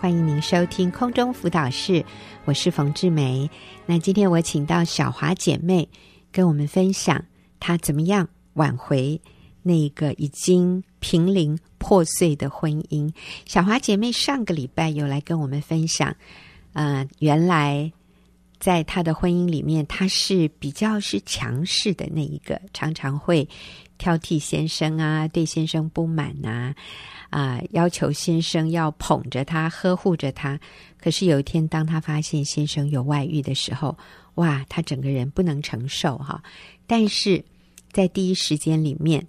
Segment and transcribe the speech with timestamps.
[0.00, 2.04] 欢迎您收听空中辅导室，
[2.44, 3.50] 我是冯志梅。
[3.84, 5.88] 那今天我请到小华姐妹
[6.30, 7.24] 跟我们分享
[7.58, 9.20] 她怎么样挽回
[9.60, 13.12] 那个已经濒临破碎的婚姻。
[13.44, 16.14] 小华姐妹上个礼拜有来跟我们分享，
[16.74, 17.92] 呃，原来
[18.60, 23.48] 在她的婚姻里面，她是比较是强势的那一个，常常会
[23.98, 26.74] 挑剔先生啊，对先生不满啊。
[27.30, 30.58] 啊、要求先生要捧着他，呵护着他。
[30.96, 33.94] 可是有一天，当他发现先生有外遇的时候，
[34.36, 36.42] 哇，他整个人不能承受哈。
[36.86, 37.44] 但是
[37.92, 39.26] 在第一时间里面，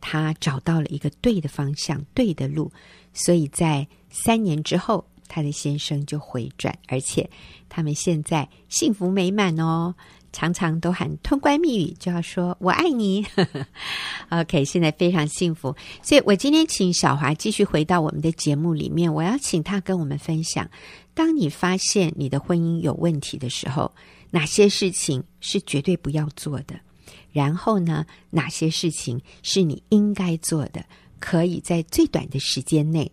[0.00, 2.72] 他找到了一个对的方向、对的路，
[3.12, 7.28] 所以在三年之后，他的先生就回转，而且
[7.68, 9.94] 他们现在幸福美满哦。
[10.32, 13.24] 常常都喊通关密语，就要说“我爱你”。
[14.30, 15.74] OK，现在非常幸福。
[16.02, 20.68] 所以我今天请小华继续回到我们的节目里面，我要请他跟我们分享：
[21.14, 23.92] 当你发现你的婚姻有问题的时候，
[24.30, 26.74] 哪些事情是绝对不要做的？
[27.30, 30.84] 然后呢，哪些事情是你应该做的？
[31.18, 33.10] 可以在最短的时间内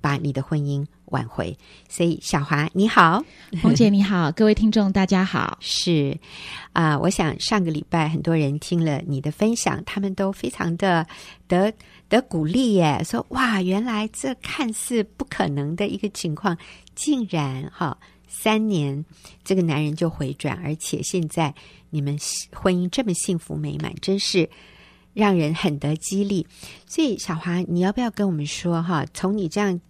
[0.00, 1.56] 把你的婚姻挽回，
[1.88, 3.22] 所以小华你好，
[3.62, 5.58] 红姐你好，各位听众大家好。
[5.60, 6.16] 是
[6.72, 11.06] 啊、呃，我想上个礼拜很多人听了你的分享，他们都非常的
[11.46, 11.72] 得
[12.08, 16.56] 得鼓励耶，说哇，原来这看似不可能的一个情况，
[16.94, 17.96] 竟然哈
[18.28, 19.04] 三年
[19.44, 21.52] 这个男人就回转，而且现在
[21.90, 22.16] 你们
[22.52, 24.48] 婚姻这么幸福美满，真是
[25.12, 26.46] 让人很得激励。
[26.86, 29.04] 所以小华，你要不要跟我们说哈？
[29.12, 29.80] 从你这样。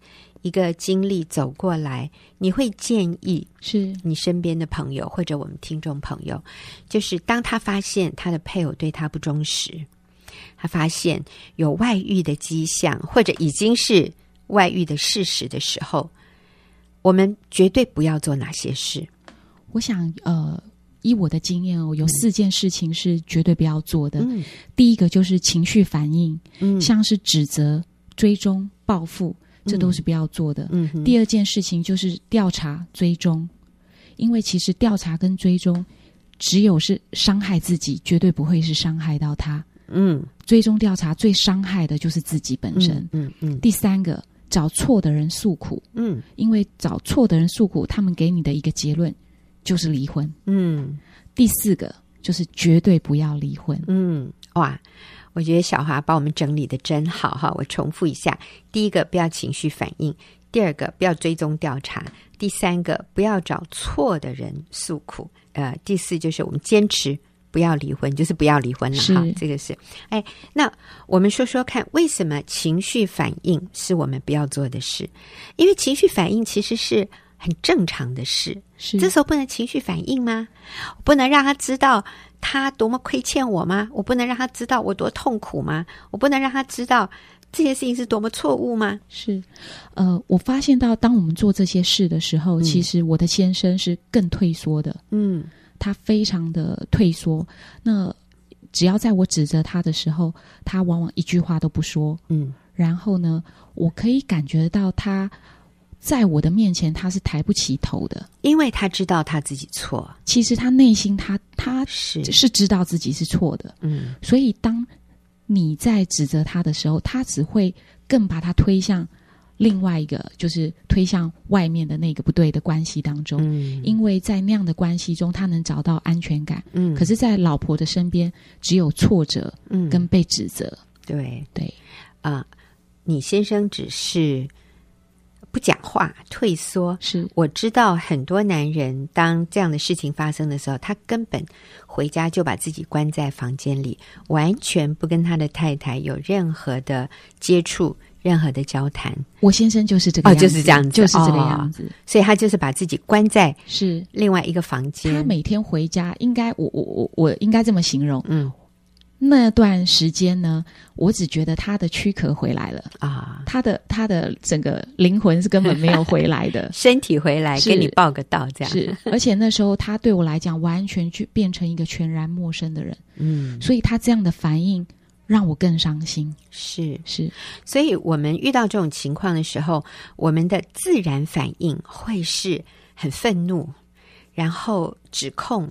[0.43, 6.43] 一个经历走过来，你会建议是你身边的朋友或者我们听众朋友，
[6.89, 9.73] 就是当他发现他的配偶对他不忠实，
[10.57, 11.23] 他发现
[11.57, 14.11] 有外遇的迹象，或者已经是
[14.47, 16.11] 外遇的事实的时候，
[17.03, 19.07] 我们绝对不要做哪些事？
[19.73, 20.63] 我想，呃，
[21.03, 24.21] 依我的经验哦，有四件事情是绝对不要做的。
[24.21, 24.43] 嗯，
[24.75, 27.85] 第一个就是情绪反应，嗯，像是指责、
[28.17, 29.37] 追踪、报复。
[29.65, 30.69] 这都是不要做的。
[30.71, 33.49] 嗯，第二件事情就是调查追踪，
[34.17, 35.85] 因为其实调查跟追踪，
[36.39, 39.65] 只有是伤害自己，绝对不会是伤害到他。
[39.89, 42.97] 嗯，追踪调查最伤害的就是自己本身。
[43.13, 43.61] 嗯嗯，嗯。
[43.61, 45.83] 第三个，找错的人诉苦。
[45.95, 49.13] 嗯，因为找错的人诉苦，他们给你的一个结论
[49.65, 50.33] 就是离婚。
[50.47, 50.99] 嗯。
[51.35, 53.81] 第四个就是绝对不要离婚。
[53.89, 54.81] 嗯，哇。
[55.33, 57.53] 我觉得小华把我们整理的真好哈！
[57.55, 58.37] 我重复一下：
[58.73, 60.13] 第一个，不要情绪反应；
[60.51, 62.03] 第二个，不要追踪调查；
[62.37, 67.17] 第三个，不要找错的人诉苦；呃，第四就是我们坚持
[67.53, 69.25] 不要离婚，就是不要离婚了哈。
[69.37, 69.79] 这个是
[70.09, 70.23] 哎，
[70.53, 70.71] 那
[71.07, 75.09] 我们说说看，为什么情绪反应是我们不要做的事？
[75.55, 80.49] 因为情绪反应其实是很正常的事，是这时候不能情绪反应吗？
[81.05, 82.05] 不能让他知道。
[82.41, 83.89] 他多么亏欠我吗？
[83.93, 85.85] 我不能让他知道我多痛苦吗？
[86.11, 87.09] 我不能让他知道
[87.53, 88.99] 这些事情是多么错误吗？
[89.09, 89.43] 是，
[89.95, 94.97] 呃，我发现到当我们做这些事的时候，嗯、其实我的先生是更退缩的。
[95.11, 95.45] 嗯，
[95.79, 97.47] 他非常的退缩。
[97.83, 98.13] 那
[98.73, 100.33] 只要在我指责他的时候，
[100.65, 102.19] 他往往一句话都不说。
[102.29, 103.43] 嗯，然后呢，
[103.75, 105.31] 我可以感觉到他。
[106.01, 110.11] 在我的面前，他是抬不起头的，因为他知道他自己错。
[110.25, 113.75] 其实他内心他，他他是是知道自己是错的。
[113.83, 114.85] 嗯，所以当
[115.45, 117.73] 你在指责他的时候，他只会
[118.09, 119.07] 更把他推向
[119.59, 123.39] 另外一个，就是推向外面的那个不对的关系当中。
[123.43, 126.65] 嗯，因为在那样的关系中，他能找到安全感。
[126.73, 128.33] 嗯，可是，在老婆的身边，
[128.63, 130.77] 只有挫折，嗯，跟被指责。
[131.05, 131.67] 对对，
[132.23, 132.47] 啊、呃，
[133.05, 134.49] 你先生只是。
[135.51, 136.97] 不讲话，退缩。
[137.01, 141.45] 是，我知道很多男人，当这样的事情发生的时候，他根本
[141.87, 147.09] 回家就把自己关在房间里，完全不跟他的太太有任何的
[147.39, 149.15] 接触，任何的交谈。
[149.41, 151.83] 我先生就是这个样子，哦，就是这样子，就是这个样子。
[151.85, 155.15] 哦，所以他就是把自己关在是另外一个房间。
[155.15, 158.51] 他每天回家，应该我我我我应该这么形容，嗯。
[159.23, 160.65] 那段时间呢，
[160.95, 162.83] 我只觉得他的躯壳回来了。
[163.01, 168.73] 啊，他的他的整个灵魂是根本没有回来的， 身体回来跟你报个到这样。
[168.73, 174.87] 是， 而且那时候他对我来讲完全去变成一个全然陌生的人，嗯，所以他这样的反应
[175.27, 176.35] 让我更伤心。
[176.51, 176.99] 是。
[177.05, 177.31] 是，
[177.67, 179.85] 所以我们遇到这种情况的时候，
[180.17, 182.65] 我们的自然反应会是
[182.95, 183.69] 很愤怒，
[184.33, 185.71] 然后指控，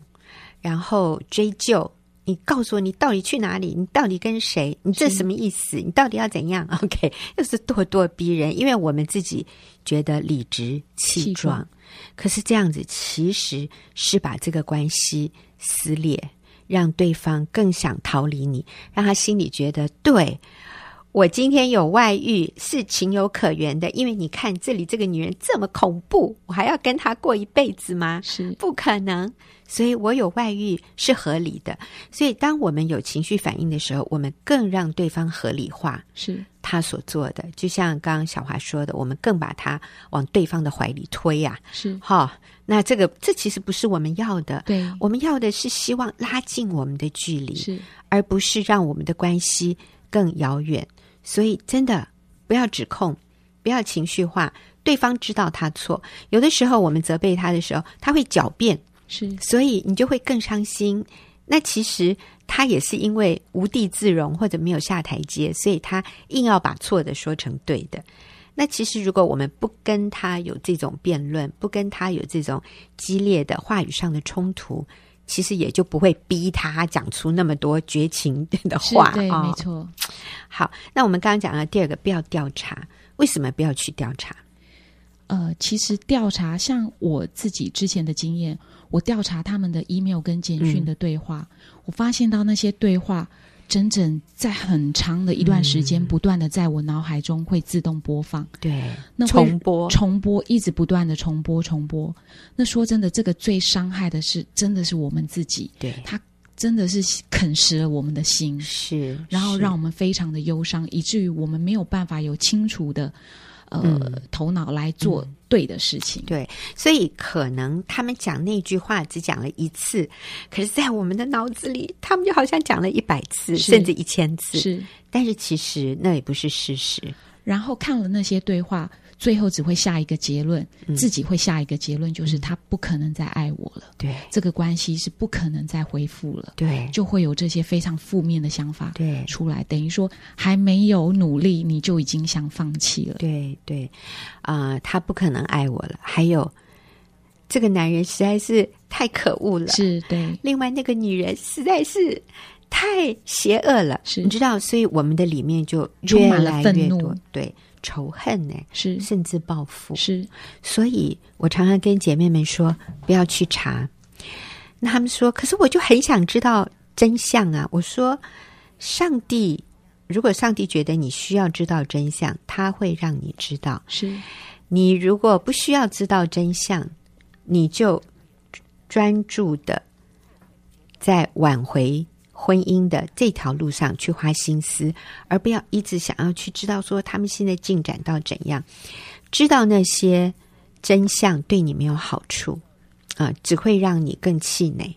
[0.62, 1.92] 然后追究。
[2.30, 3.74] 你告诉我，你到底去哪里？
[3.76, 4.78] 你到底跟谁？
[4.84, 5.78] 你这什么意思？
[5.78, 6.64] 你到底要怎样？
[6.84, 9.44] OK，又是咄咄逼人，因为我们自己
[9.84, 11.68] 觉得理直气壮，
[12.16, 16.22] 可是这样子其实是把这个关系撕裂，
[16.68, 20.40] 让对方更想逃离你，让他心里觉得对。
[21.12, 28.22] 我今天有外遇是情有可原的，因为你看这里这个女人这么恐怖，我还要跟她过一辈子吗？
[28.24, 29.32] 是不可能，
[29.68, 31.78] 所以我有外遇是合理的。
[32.12, 37.44] 所以当我们有情绪反应的时候，我们更让对方合理化是他所做的。
[37.56, 39.82] 就像刚刚小华说的，我们更把他
[40.12, 41.74] 往对方的怀里推呀、啊。
[41.74, 42.32] 是哈、哦，
[42.68, 44.62] 那这个这其实不是我们要的。
[44.68, 47.80] 对，我们要的是希望拉近我们的距离，是
[48.10, 49.76] 而不是让我们的关系
[50.12, 50.88] 更遥远。
[51.32, 52.08] 所以，真的
[52.48, 53.16] 不要指控，
[53.62, 54.52] 不要情绪化。
[54.84, 58.76] 对方知道他错，有的时候我们责备他的时候，他会狡辩，
[59.08, 61.06] 是，所以你就会更伤心。
[61.46, 62.18] 那其实
[62.48, 68.04] 他也是因为无地自容或者没有下台阶，所以他硬要把错的说成对的。
[68.56, 72.60] 那其实如果我们不跟他有这种辩论，不跟他有这种
[72.98, 74.84] 激烈的话语上的冲突。
[75.30, 79.12] 其实也就不会逼他讲出那么多绝情的话。
[79.12, 79.88] 对，哦、没错。
[80.48, 82.86] 好，那我们刚刚讲了第二个，不要调查。
[83.18, 84.36] 为什么不要去调查？
[85.28, 88.58] 呃，其实调查，像我自己之前的经验，
[88.90, 93.28] 我调查他们的 email 跟简讯的对话，嗯、我发现到那些对话。
[93.70, 98.84] 整整在很长的一段时间，不断的在我脑海中会自动播放，对，
[99.16, 99.90] 那重播。
[99.90, 102.14] 重播，一直不断的重播重播。
[102.56, 106.20] 那说真的，这个最伤害的是，真的是我们自己，对，他
[106.58, 113.14] 真的是啃食了我们的心，是，然后让我们非常的忧伤，以至于我们没有办法有清楚的。
[113.72, 120.08] 呃，嗯、头脑来做对的事情，对，所以可能他们讲那句话只讲了一次，
[120.50, 127.02] 可是，在我们的脑子里，他们就好像讲了一百次，甚至一千次，是，但是其实那也不是事实。
[127.44, 128.90] 然后看了那些对话。
[129.20, 133.84] 最后只会下一个结论，嗯、自己会下一个结论，就是他不可能再爱我了。
[133.98, 136.54] 对，这个关系是不可能再恢复了。
[136.56, 143.16] 对，就会有这些非常负面的想法对出来，等于说还没有努力，你就已经想放弃了。
[143.20, 143.92] 对对，
[144.42, 146.00] 啊、呃，他不可能爱我了。
[146.02, 146.50] 还有
[147.50, 149.68] 这个男人实在是太可恶了。
[149.68, 152.24] 是对，另外那个女人实在是
[152.70, 154.00] 太邪恶了。
[154.06, 157.16] 是，你知道，所以我们的里面就越充满了来越多愤怒。
[157.34, 157.54] 对。
[157.82, 158.56] 仇恨呢？
[158.72, 160.28] 是甚至报复是，
[160.62, 163.88] 所以我常常跟姐妹们说，不要去查。
[164.80, 167.68] 那他们说，可是我就很想知道真相啊！
[167.72, 168.20] 我说，
[168.80, 169.64] 上帝，
[170.08, 173.82] 如果上帝觉得你需要知道真相，他会让你知道。
[173.88, 174.14] 是
[174.68, 176.88] 你如果不需要知道真相，
[177.44, 178.02] 你就
[178.88, 179.82] 专注的
[181.00, 182.06] 在挽回。
[182.42, 184.94] 婚姻的这条路上去花心思，
[185.28, 188.64] 而不要一直想要去知道说他们现在进展到怎样，
[189.30, 190.34] 知道那些
[190.82, 192.58] 真相对你没有好处
[193.18, 194.96] 啊、呃，只会让你更气馁。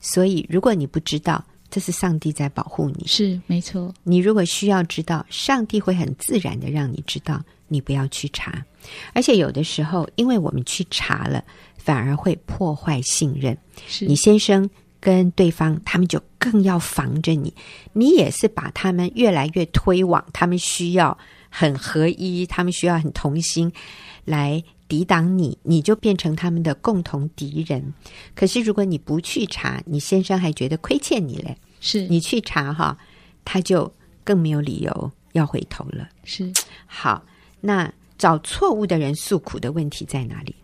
[0.00, 3.94] 所以，如果你不知道，这是上帝在保护你，是没错。
[4.02, 8.64] 你如果需要知道，上帝会很自然的让你知道，你不要去查。
[9.12, 11.44] 而且有的时候，因为我们去查了，
[11.76, 13.56] 反而会破坏信任。
[13.86, 14.68] 是你先生。
[15.00, 17.54] 跟对方，他们就更要防着你。
[17.94, 21.16] 你也是把他们越来越推往他们需要
[21.48, 23.72] 很合一，他们需要很同心
[24.26, 27.94] 来抵挡你，你就变成他们的共同敌人。
[28.34, 31.56] 可是如果你不去查，你先生还觉得亏欠你嘞。
[31.80, 32.96] 是你去查哈，
[33.42, 33.90] 他就
[34.22, 36.06] 更没有理由要回头了。
[36.24, 36.52] 是
[36.86, 37.24] 好，
[37.62, 40.54] 那找错误的人诉苦的问题在哪里？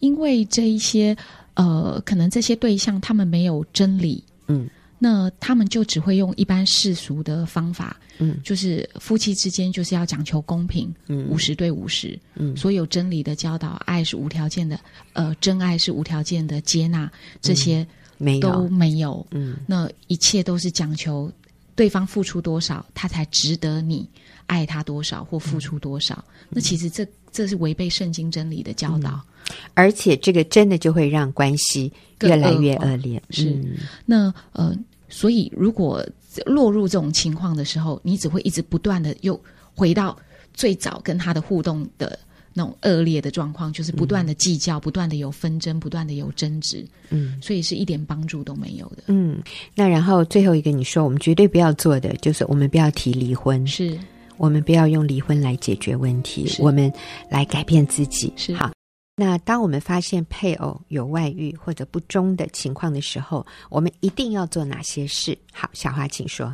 [0.00, 1.16] 因为这一些。
[1.54, 4.68] 呃，可能这些对象他们没有真理，嗯，
[4.98, 14.78] 那他们就只会用一般世俗的方法，嗯，就是夫妻之间就是要讲求公平，嗯，五十对五十，嗯，所有真理的教导，爱是无条件的，
[15.12, 17.86] 呃，真爱是无条件的接纳，这些
[18.18, 18.50] 没有。
[18.50, 21.30] 都没有，嗯，那一切都是讲求
[21.74, 24.08] 对方付出多少，他才值得你
[24.52, 29.12] 爱他多少或付出多少，嗯，那其实这这是违背圣经真理的教导。
[29.12, 29.56] 嗯。
[29.74, 31.90] 而且这个真的就会让关系
[32.20, 33.20] 越来越恶劣。
[33.30, 34.76] 是，嗯、那呃，
[35.08, 36.06] 所以如果
[36.46, 39.38] 落入这种情况的时候，你只会一直不断的又
[39.74, 40.16] 回到
[40.54, 42.18] 最早跟他的互动的
[42.54, 46.86] 那种恶劣的状况，就是不断的计较，嗯、不断的有纷争，不断的有争执。
[47.10, 49.02] 嗯，所以是一点帮助都没有的。
[49.08, 49.42] 嗯，
[49.74, 53.98] 那然后最后一个你说，我们绝对不要做的就是我们不要提离婚，是
[54.42, 56.92] 我们不要用离婚来解决问题，我们
[57.30, 58.32] 来改变自己。
[58.36, 58.72] 是好。
[59.14, 65.38] 那当我们发现配偶有外遇或者不忠的情况的时候，我们一定要做哪些事？
[65.52, 66.52] 好，小花，请说。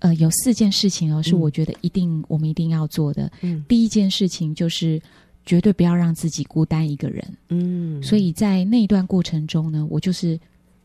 [0.00, 3.30] 呃，有四件事情哦，是我觉得一定、嗯、我们一定要做的。
[3.42, 5.00] 嗯，第一件事情就是
[5.46, 7.24] 绝对不要让自己孤单一个人。
[7.48, 10.36] 嗯，所以在那一段过程中呢，我就是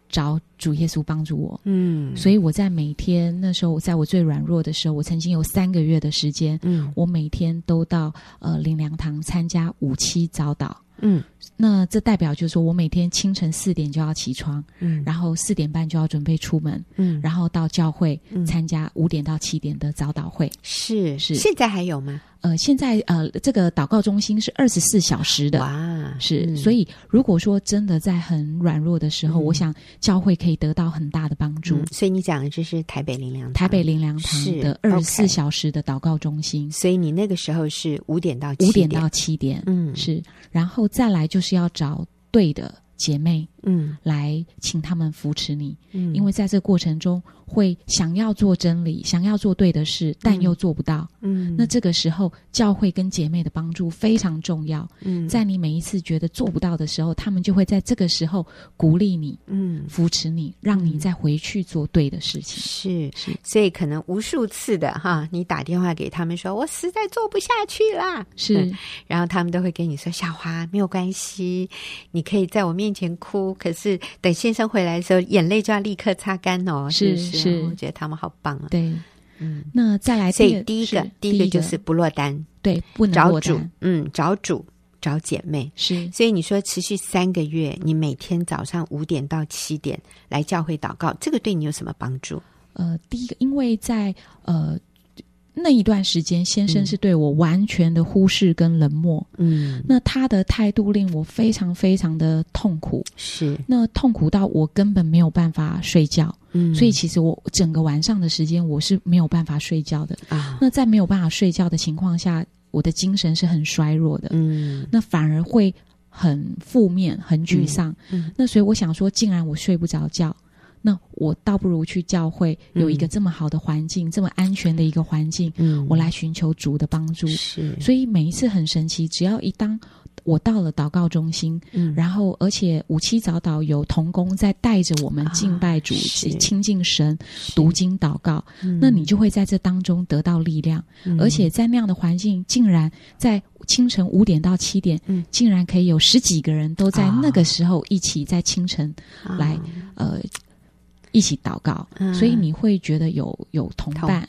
[0.10, 1.60] 找主耶稣帮助我。
[1.64, 10.72] 嗯，所以我在每天那时候，在我最软弱的时候，我曾经有三个月的时间，嗯，我每天都到呃灵粮堂参加五七早祷。
[11.00, 11.22] 嗯，
[11.58, 20.50] 那这代表就是说我每天清晨四点就要起床，嗯，然后四点半就要准备出门，嗯，然后到教会参加五点到七点的早祷会。
[20.64, 22.22] 是是，现在还有吗？
[22.46, 31.76] 呃，现在呃，这个祷告中心是二十四小时的，哇，是，嗯、所以如果说真的在很软弱的时候，嗯、我想教会可以得到很大的帮助。
[31.78, 36.72] 嗯、所以你讲的就是台北灵粮堂，台北灵粮堂的二十四小时的祷告中心。
[36.72, 40.22] 所以你那个时候是五点到七点，五点到七点，嗯，是，
[40.52, 43.48] 然后再来就是要找对的姐妹。
[43.68, 63.12] 嗯，来请他们扶持你，嗯，因为在这个过程中会想要做真理，想要做对的事，但又做不到，嗯，那这个时候教会跟姐妹的帮助非常重要，嗯，在你每一次觉得做不到的时候，他们就会在这个时候鼓励你，嗯，扶持你，让你再回去做对的事情，是。
[63.16, 68.74] 是，所以可能无数次的哈，你打电话给他们说，我实在做不下去啦，是，
[69.08, 71.70] 然后他们都会跟你说，小华没有关系，
[72.12, 73.54] 你可以在我面前哭。
[73.56, 76.90] 可是等先生回来的时候，眼泪就要立刻擦干哦。
[76.90, 78.68] 是是，是是，我觉得他们好棒啊。
[78.70, 78.92] 对，
[79.40, 83.14] 嗯，那再来，所以第一个，第一个就是不落单，对，不能。
[83.14, 84.66] 找主，嗯，找主，
[85.02, 85.72] 找姐妹。
[85.76, 90.00] 是，所以你说持续三个月，你每天早上五点到七点
[90.30, 92.42] 来教会祷告，这个对你有什么帮助？
[92.74, 94.14] 呃，第一个，因为在
[94.44, 94.80] 呃。
[95.58, 99.26] 那一段时间，先生是对我完全的忽视跟冷漠。
[99.38, 103.04] 嗯，那他的态度令我非常非常的痛苦。
[103.16, 106.36] 是，那痛苦到我根本没有办法睡觉。
[106.52, 110.18] 嗯，所以其实我整个晚上的时间我是没有办法睡觉的。
[110.30, 114.30] 啊，那在没有办法睡觉的情况下，我的精神是很衰弱的。
[114.32, 115.74] 嗯，那反而会
[116.10, 117.96] 很负面、很沮丧。
[118.12, 120.36] 嗯，那所以我想说，既然我睡不着觉。
[120.86, 127.26] 那我倒不如去教会，有一个这么好的环境，嗯、这么安全的一个环境，嗯，我来寻求主的帮助。
[127.30, 129.80] 是，所以每一次很神奇，只要一当
[130.24, 137.18] 我到了祷告中心，嗯，然后而且五七早祷有童工在带着我们敬拜主、亲近神、
[137.56, 138.46] 读经祷告，
[138.80, 148.94] 那你就会在这当中得到力量，嗯、而且在那样的环境，竟然在清晨五点到七点，嗯，竟然可以有十几个人都在那个时候一起在清晨
[149.40, 149.56] 来，
[149.96, 150.22] 哦、呃。
[151.16, 154.26] 一起祷告，嗯、所以你会觉得有有同伴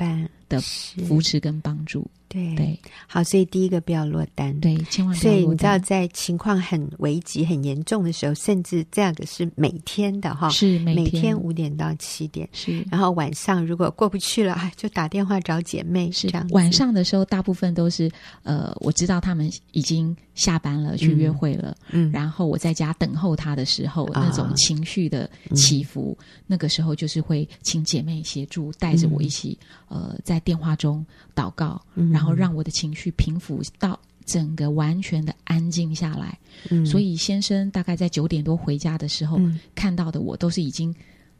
[0.48, 2.08] 的扶持跟帮助。
[2.36, 5.32] 对对，好，所以第一个不要落单，对，千万不要落单。
[5.32, 12.84] 所以你知道，在情况很危急、很严重的时候，甚至这样的是每天的哈，是每天，每天五点到七点，是。
[12.90, 16.46] 然后晚上如果过不去了，就打电话找姐妹，是这样。
[16.50, 18.10] 晚上的时候，大部分都是
[18.42, 32.10] 呃，我知道他们已经下班了，去约会了，嗯，然后我在家等候他的时候，嗯、那种情绪的起伏，嗯、那个时候就是会请姐妹协助，带着我一起，嗯、呃，在电话中祷告，嗯。
[32.10, 36.38] 然后让我的情绪平复到整个完全的安静下来。
[36.70, 40.94] 嗯，所以先生大概在九点多回家的时候，嗯，看到的我都是已经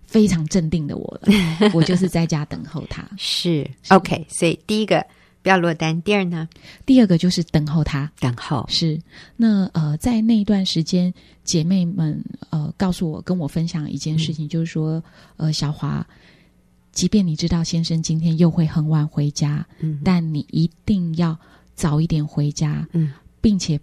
[0.07, 1.71] 非常镇定的我了。
[1.73, 3.09] 我就是在家等候他。
[3.19, 4.25] 是，是 OK。
[4.29, 5.05] 所以第一个
[5.43, 6.49] 不要落单，第二呢？
[6.85, 8.65] 第二个就是等候他，等候。
[8.69, 9.01] 是。
[9.37, 11.13] 那呃，在那一段时间，
[11.45, 15.03] 姐妹们呃告诉我，跟我分享一件事情，嗯，就是说
[15.37, 16.07] 呃，小华。
[16.97, 21.39] 即便你知道先生今天又会很晚回家，嗯，但你一定要
[21.75, 23.13] 早一点回家，嗯，
[23.43, 23.79] 并且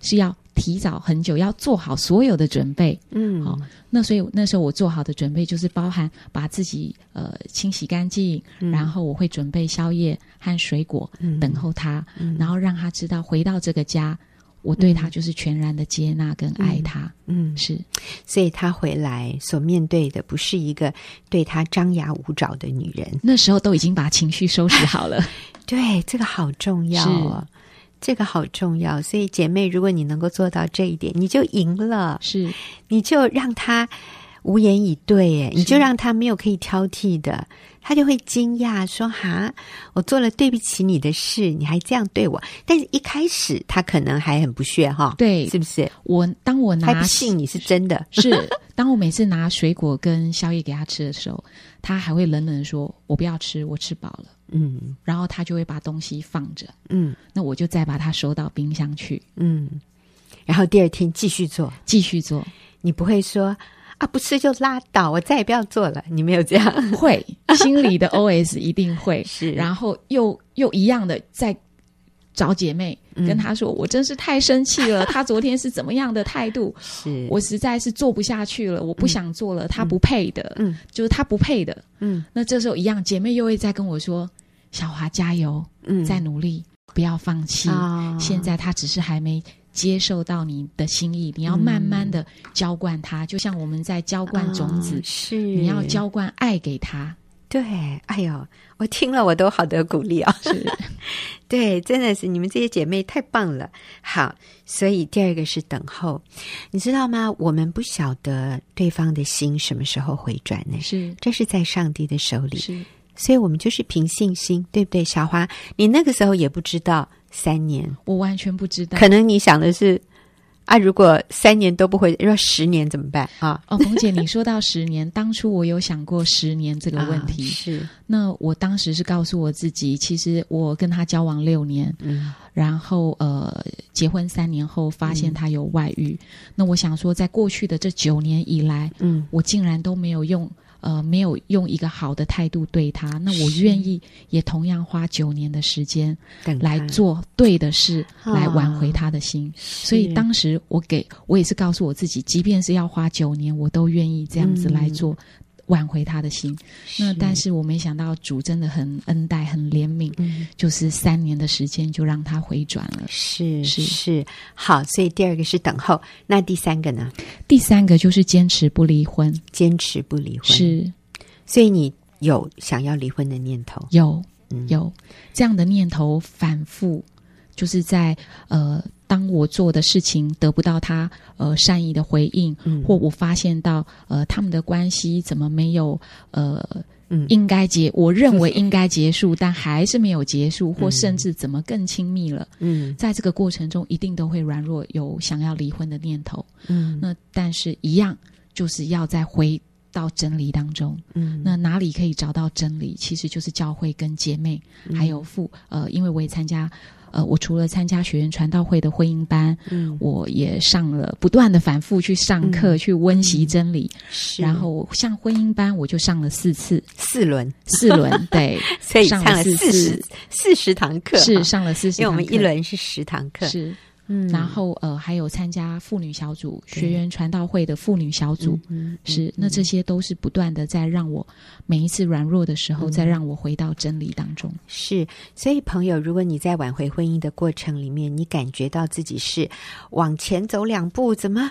[0.00, 3.58] 是要提早很久，要做好所有的准备，嗯，好。
[3.88, 14.18] 那所以那时候我做好的准备就是包含把自己呃清洗干净，嗯，然后我会准备宵夜和水果，嗯，等候他，嗯，然后让他知道回到这个家。
[14.62, 17.78] 我对他就是全然的接纳跟爱他，嗯，嗯，是，
[18.26, 20.92] 所以他回来所面对的不是一个
[21.30, 25.24] 对他张牙舞爪的女人，那时候都已经把情绪收拾好了。
[25.64, 27.46] 对，这个好重要哦，
[28.00, 29.00] 这个好重要。
[29.02, 32.18] 所以姐妹，如果你能够做到这一点，你就赢了。
[32.22, 32.52] 是，
[32.88, 33.88] 你就让他
[34.42, 37.46] 无言以对，哎，你就让他没有可以挑剔的。
[37.80, 39.50] 他就会惊讶说：“哈，
[39.94, 45.90] 我做了对不起你的事，你还这样对我。”但是一开始他可能还很不屑哈，对，是不是？
[46.02, 48.30] 我当我拿还不信你是真的，是
[48.74, 51.42] 当我每次拿水果跟宵夜给他吃的时候，
[51.80, 59.80] 他还会冷冷的说：“我不要吃，我吃饱了。”嗯，然后他就会把东西放着，嗯，那我就再把它收到冰箱去，嗯。
[60.44, 62.46] 然后第二天继续做，继续做。
[62.80, 63.56] 你不会说
[63.98, 66.04] 啊，不吃就拉倒，我再也不要做了。
[66.08, 67.24] 你没有这样，会
[67.56, 71.54] 心里的 OS 一定会 是，然后又又一样的在
[72.32, 76.72] 找姐妹、嗯、跟她说，我真是太生气了，她昨天是怎么样的态度？
[76.80, 82.24] 是我实在是做不下去了，我不想做了，她、嗯、不配的，嗯，就是她不配的，嗯。
[82.32, 84.30] 那这时候一样，姐妹又会再跟我说，
[84.70, 86.62] 小华加油，嗯，再努力，
[86.94, 87.68] 不要放弃。
[87.68, 89.42] 哦、现在她只是还没。
[89.78, 97.14] 接受到你的心意，你要慢慢的浇灌它，嗯、就像我们在浇灌种子，哦、是你要浇灌爱给他。
[97.48, 97.62] 对，
[98.06, 100.52] 哎呦，我听了我都好得鼓励啊、哦！
[100.52, 100.66] 是，
[101.48, 103.70] 对，真的是你们这些姐妹太棒了。
[104.02, 104.34] 好，
[104.66, 106.20] 所以第二个是等候，
[106.72, 107.32] 你知道吗？
[107.38, 110.78] 我们不晓得对方的心什么时候回转呢？
[110.82, 112.58] 是，这是在上帝的手里。
[112.58, 112.84] 是，
[113.18, 115.04] 所以我们就是凭信心，对不对？
[115.04, 115.46] 小花，
[115.76, 117.06] 你那个时候也不知道。
[117.30, 118.96] 三年，我完全不知道。
[118.96, 120.00] 可能你想的是
[120.64, 123.62] 啊，如果三年都不会，如果十年怎么办啊？
[123.68, 127.42] 哦，冯姐，你说到十年，当初我有想过十年这个问题。
[127.42, 136.18] 啊、是，那我当时是告诉我自己，其实我跟他交往六年，嗯，然后呃，结婚三年后发现他有外遇。
[136.22, 140.50] 嗯、那我想说，在过去的这九年以来，嗯，我竟然都没有用。
[140.80, 146.16] 呃，没有用一个好的态度对他，那我愿意也同样花九年的时间
[146.60, 149.52] 来做对的事，来挽回他的心。
[149.56, 155.12] 所以当时我给我也是告诉我自己，即便是要花九年，我都愿意这样子来做。
[155.12, 155.16] 嗯
[155.68, 156.54] 挽回他的心，
[156.98, 163.04] 那但是我没想到主真的很恩待、很怜悯，嗯，就是三年的时间就让他回转了。
[163.08, 167.10] 是是是，好，所以第二个是等候，那第三个呢？
[167.46, 170.46] 第三个就是坚持不离婚，坚持不离婚。
[170.48, 170.92] 是，
[171.46, 173.86] 所以你有想要离婚的念头？
[173.90, 174.92] 有，嗯，有
[175.32, 177.04] 这样的念头反复，
[177.54, 178.16] 就是在
[178.48, 178.84] 呃。
[179.08, 185.98] 当我做的事情得不到他呃善意的回应，嗯、或我发现到呃他们的关系怎么没有
[186.30, 186.62] 呃、
[187.08, 192.46] 嗯、应该结，我认为应该结束， 但还是没有结束，或甚至怎么更亲密了。
[192.58, 196.44] 嗯，在这个过程中，一定都会软弱，有想要离婚的念头。
[196.66, 198.14] 嗯，那但是一样
[198.52, 199.58] 就是要再回
[199.90, 200.98] 到真理当中。
[201.14, 202.94] 嗯，那哪里可以找到真理？
[202.98, 204.60] 其实就是教会跟姐妹，
[204.94, 206.70] 还有父呃，因为我也参加。
[207.12, 213.90] 呃，我除了参加学员传道会的婚姻班，嗯，我也上了不断的反复去上课，嗯、去温习真理。
[214.10, 223.74] 是，然后像婚姻班，我就上了四次，四轮，四轮，对， 所以上了四十四十堂课，是上了四十，因为我们一轮是十堂课，是。
[224.10, 231.24] 嗯，然后呃，还有参加妇女小组、学员传道会的妇女小组，嗯嗯、是、嗯、那这些都是不断的在让我
[231.66, 234.50] 每一次软弱的时候，再、嗯、让我回到真理当中。
[234.66, 239.46] 是，所以朋友，如果你在挽回婚姻的过程里面，你感觉到自己是
[239.90, 241.50] 往前走两步，怎么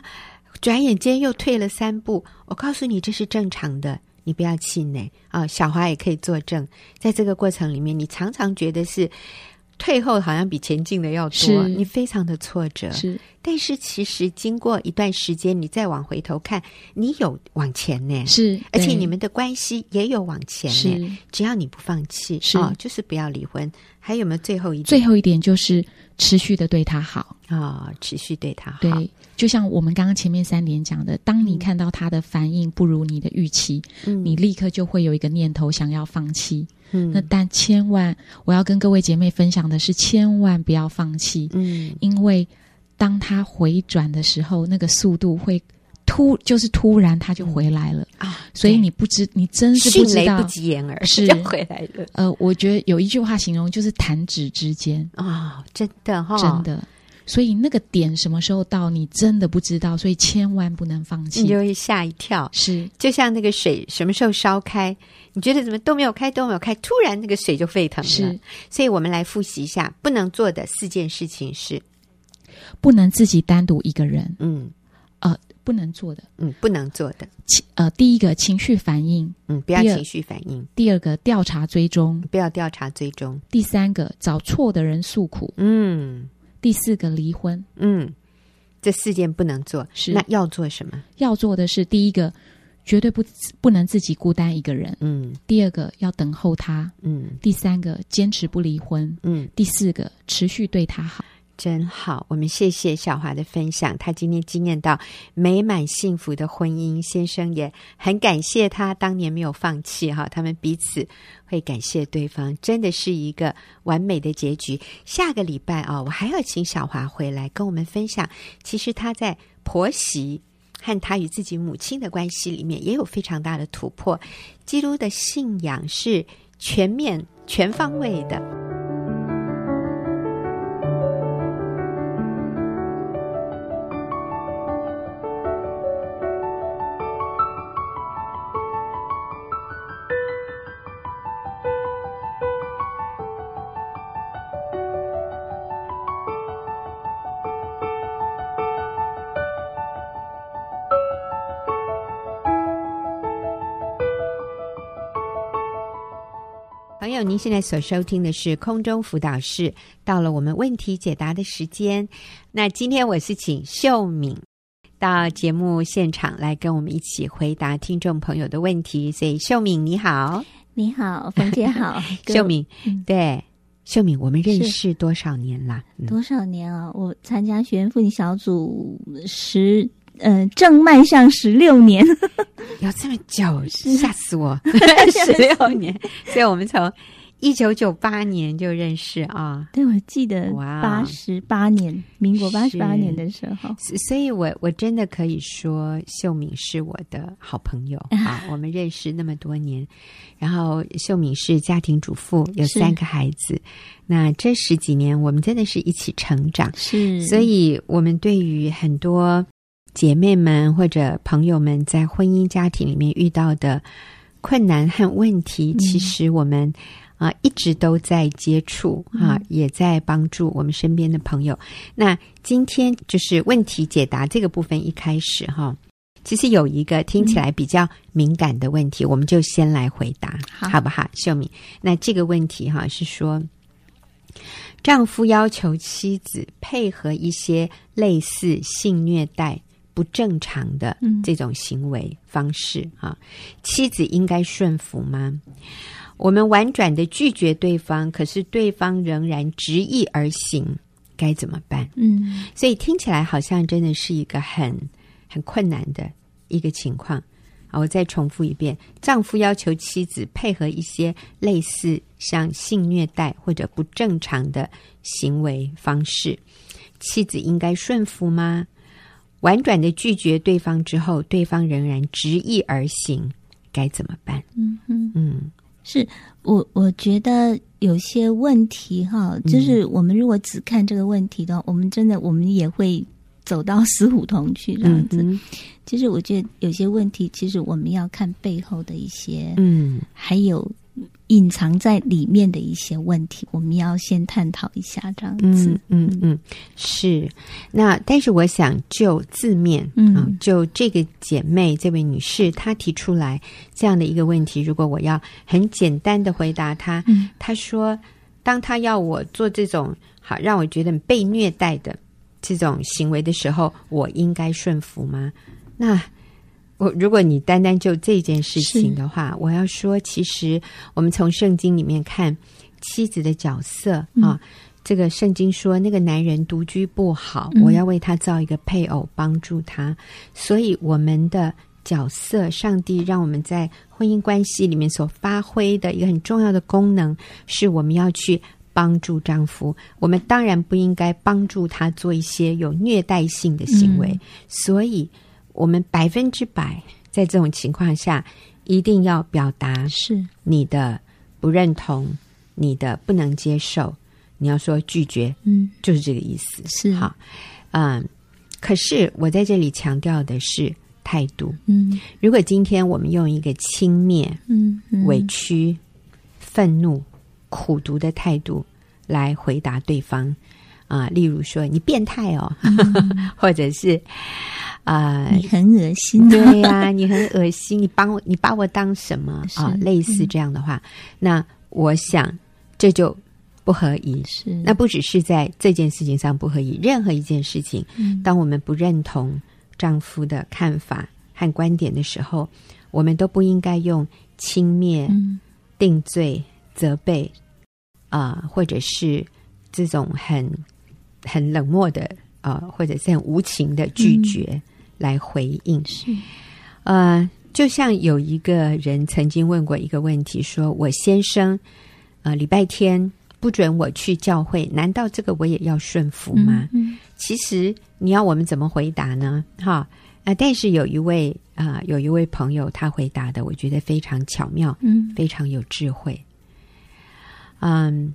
[0.59, 2.25] 转眼间又退了三步？
[2.47, 5.45] 我告诉你，这是正常的，你不要气馁啊。
[5.45, 6.67] 小华也可以作证，
[6.97, 9.07] 在这个过程里面，你常常觉得是。
[9.77, 12.91] 退后好像比前进的要多，你非常的挫折。
[12.91, 16.61] 是，但是其实经过一段时间，你再往回头看，
[16.93, 18.25] 你有往前呢。
[18.25, 20.75] 是，而且你们的关系也有往前呢。
[20.75, 23.71] 是，只要你不放弃，是、哦，就是不要离婚。
[23.99, 24.85] 还有没有最后一点？
[24.85, 25.85] 最后一点就是
[26.17, 28.79] 持续的对他好啊、哦，持续对他好。
[28.81, 36.65] 对，就像我们刚刚前面三点讲的，当你看到他的反应不如你的预期，嗯，你立刻就会有一个念头想要放弃。
[36.91, 41.49] 嗯，那但千万，我要跟各位姐妹分享的是，千万不要放弃。
[41.53, 42.47] 嗯，因为
[42.95, 45.61] 当他回转的时候，那个速度会
[46.07, 48.39] 突，就是突然他就回来了、嗯、啊！
[48.55, 52.03] 所以你不知，你真是不知道，不及掩耳，是回来了。
[52.13, 56.83] 呃，我觉得有一句话形容，就是弹指之间啊、哦，真的哈、哦，真的。
[57.29, 62.49] 所以那个点什么时候到，你真的不知道，所以千万不能放弃，你就会吓一跳。
[62.53, 64.95] 是，就像那个水什么时候烧开，
[65.33, 68.09] 你觉得怎么都没有开，都没有开，突然那个水就沸腾了。
[68.09, 68.39] 是，
[68.69, 71.81] 所以我们来复习一下，不能做的四件事情是：
[72.79, 74.76] 不能自己单独一个人，嗯，呃，
[75.67, 86.29] 不能做的，嗯，不能做的，情呃，第一个情绪反应，嗯，不要情绪反应；第二个调查追踪，不要调查追踪；第三个找错的人诉苦，嗯。
[86.61, 88.09] 第四个离婚，嗯，
[88.81, 91.03] 这四件不能做，是那要做什么？
[91.17, 92.33] 要做的是第一个，
[92.85, 93.21] 绝对不
[93.59, 95.35] 不能自己孤单一个人，嗯。
[95.45, 97.31] 第二个要等候他，嗯。
[97.41, 99.49] 第三个坚持不离婚，嗯。
[99.53, 101.25] 第四个持续对他好。
[101.57, 103.97] 真好，我们谢谢小华的分享。
[103.97, 104.99] 他今天经验到
[105.33, 110.27] 美满幸福的婚姻，先生也很感谢他当年没有放弃哈。
[110.29, 111.05] 他们彼此
[111.45, 114.79] 会感谢对方，真的是一个完美的结局。
[115.03, 118.29] 下个礼拜啊，我还要请小华回来跟我们分享。
[118.61, 120.39] 其实他在婆媳
[120.79, 124.19] 和他与自己母亲的关系里面也有非常大的突破。
[124.65, 126.23] 基督的信仰是
[126.59, 128.66] 全面、全方位的。
[157.17, 162.07] 友，您现在所收听的是空中辅导室，到了我们问题解答的时间。
[162.51, 164.37] 那今天我是请秀敏
[164.99, 169.11] 到节目现场来跟我们一起回答听众朋友的问题。
[169.11, 170.43] 所以，秀敏你好，
[170.75, 173.43] 你好，冯姐好， 秀敏，嗯、对，
[173.83, 175.83] 秀敏，我们认识多少年了？
[176.07, 176.91] 多少年啊？
[176.93, 179.89] 我参加学员妇女小组十。
[180.19, 182.05] 呃，正迈向十六年，
[182.81, 184.59] 有这么久，吓死我！
[185.25, 186.91] 十六年，所以我们从
[187.39, 189.67] 一九九八年就认识啊。
[189.71, 190.51] 对，我记得
[190.81, 193.75] 八十八年，民国八十八年的时候。
[194.07, 198.43] 所以我我真的可以说，秀敏是我的好朋友啊。
[198.49, 199.85] 我们认识那么多年，
[200.39, 203.61] 然后秀敏是家庭主妇，有三个孩子。
[204.07, 206.71] 那这十几年，我们真的是一起成长。
[206.75, 209.45] 是，所以我们对于很多。
[209.97, 213.81] 姐妹们或者朋友们在婚姻家庭里面遇到的
[214.41, 216.71] 困难和问题，嗯、其实我们
[217.17, 221.57] 啊、呃、一直都在接触啊，也在帮助我们身边的朋友。
[221.95, 225.75] 那今天就是问题解答这个部分一开始哈，
[226.23, 231.09] 其实有一个听起来比较敏感的问题，嗯、我们就先来回答，好，好不好？
[231.15, 231.49] 秀敏，
[231.81, 233.41] 那这个问题哈是说，
[234.83, 239.59] 丈夫要求妻子配合一些类似性虐待。
[239.97, 243.17] 不正常的这种行为方式啊，
[243.63, 245.33] 妻子应该顺服吗？
[246.17, 250.63] 我们婉转的拒绝对方，可是对方仍然执意而行，
[251.15, 251.89] 该怎么办？
[251.95, 254.79] 嗯，所以听起来好像真的是一个很
[255.27, 256.07] 很困难的
[256.47, 257.19] 一个情况。
[257.65, 264.69] 好，我再重复一遍：丈夫要求妻子配合一些类似像性虐待或者不正常的
[265.01, 266.37] 行为方式，
[266.99, 268.67] 妻子应该顺服吗？
[269.47, 273.31] 婉转的拒绝对方之后，对方仍然执意而行，
[273.71, 274.43] 该怎么办？
[274.57, 275.51] 嗯哼嗯，
[275.85, 276.05] 是
[276.43, 283.01] 我我觉得有些问题哈，就是我们如果只看这个问题的话，嗯、我们真的我们也会
[283.45, 285.39] 走到死胡同去这样子。
[285.85, 290.69] 其实我觉得有些问题，其实我们要看背后的一些，嗯，还有。
[291.27, 295.69] 隐藏在里面的一些问题，我们要先探讨一下，这样子。
[295.89, 296.39] 嗯嗯，嗯，
[296.75, 297.29] 是。
[297.71, 303.41] 那但是我想就字面，嗯、啊，就这个姐妹这位女士她提出来
[303.73, 307.97] 这样的一个问题，如果我要很简单的回答她，嗯、她说，
[308.43, 311.93] 当她要我做这种好让我觉得被虐待的
[312.41, 315.31] 这种行为的时候，我应该顺服吗？
[315.75, 316.01] 那？
[316.77, 320.61] 我如果你单单就这件事情的话，我要说，其实
[320.93, 322.35] 我们从圣经里面看
[322.81, 324.39] 妻子的角色、嗯、啊，
[324.83, 329.97] 这个圣经说那个男人独居不好，嗯、我要为他造一个配偶帮助他。
[330.35, 331.51] 所以我们的
[331.83, 338.39] 角色，上帝让我们在婚姻关系里面所发挥的一个很重要的功能，是我们要去
[338.71, 339.75] 帮助丈夫。
[339.97, 345.09] 我们当然不应该帮助他做一些有虐待性的行为，嗯、所以。
[345.57, 348.23] 我们百分之百在这种情况下，
[348.65, 350.99] 一定要表达是你的
[351.39, 352.07] 不认同，
[352.53, 353.91] 你的不能接受，
[354.37, 357.13] 你要说拒绝，嗯，就是这个意思，是好，
[357.71, 358.07] 嗯。
[358.59, 361.99] 可是我在这里强调的是态度，嗯。
[362.19, 365.75] 如果今天我们用一个轻蔑、嗯、嗯委屈、
[366.39, 367.03] 愤怒、
[367.49, 368.63] 苦毒的态度
[369.07, 370.27] 来回答对方，
[370.87, 373.99] 啊、呃，例如说你变态哦，嗯、 或者是。
[374.87, 379.43] 啊，呃、你很恶心，对呀、啊， 你很恶心，你帮我，你把我当什么？
[379.55, 379.71] 啊？
[379.71, 380.81] 是类似这样的话，嗯、
[381.19, 382.31] 那我想
[382.77, 383.13] 这就
[383.65, 384.23] 不合宜。
[384.25, 389.41] 是，那不只是在这件事情上不合宜，任何一件事情，嗯、当我们不认同
[389.77, 392.47] 丈夫的看法和观点的时候，
[392.91, 395.37] 我们都不应该用轻蔑、嗯、
[395.77, 396.41] 定罪、
[396.73, 397.29] 责备
[398.07, 399.25] 啊、呃，或者是
[399.69, 400.49] 这种很
[401.25, 404.61] 很冷漠的啊、呃，或者是很无情的拒绝
[404.97, 405.83] 来回应。
[405.85, 406.15] 是，
[406.83, 411.59] 呃，就像有一个人曾经问过一个问题，说我先生
[412.23, 416.67] 呃礼拜天不准我去教会，难道这个我也要顺服吗？
[416.71, 419.43] 嗯嗯、其实你要我们怎么回答呢？
[419.59, 419.87] 哈啊、
[420.25, 426.19] 呃，但是有一位啊、呃，有一位朋友他回答的，我觉得非常巧妙，嗯，非常有智慧。
[427.59, 428.13] 嗯，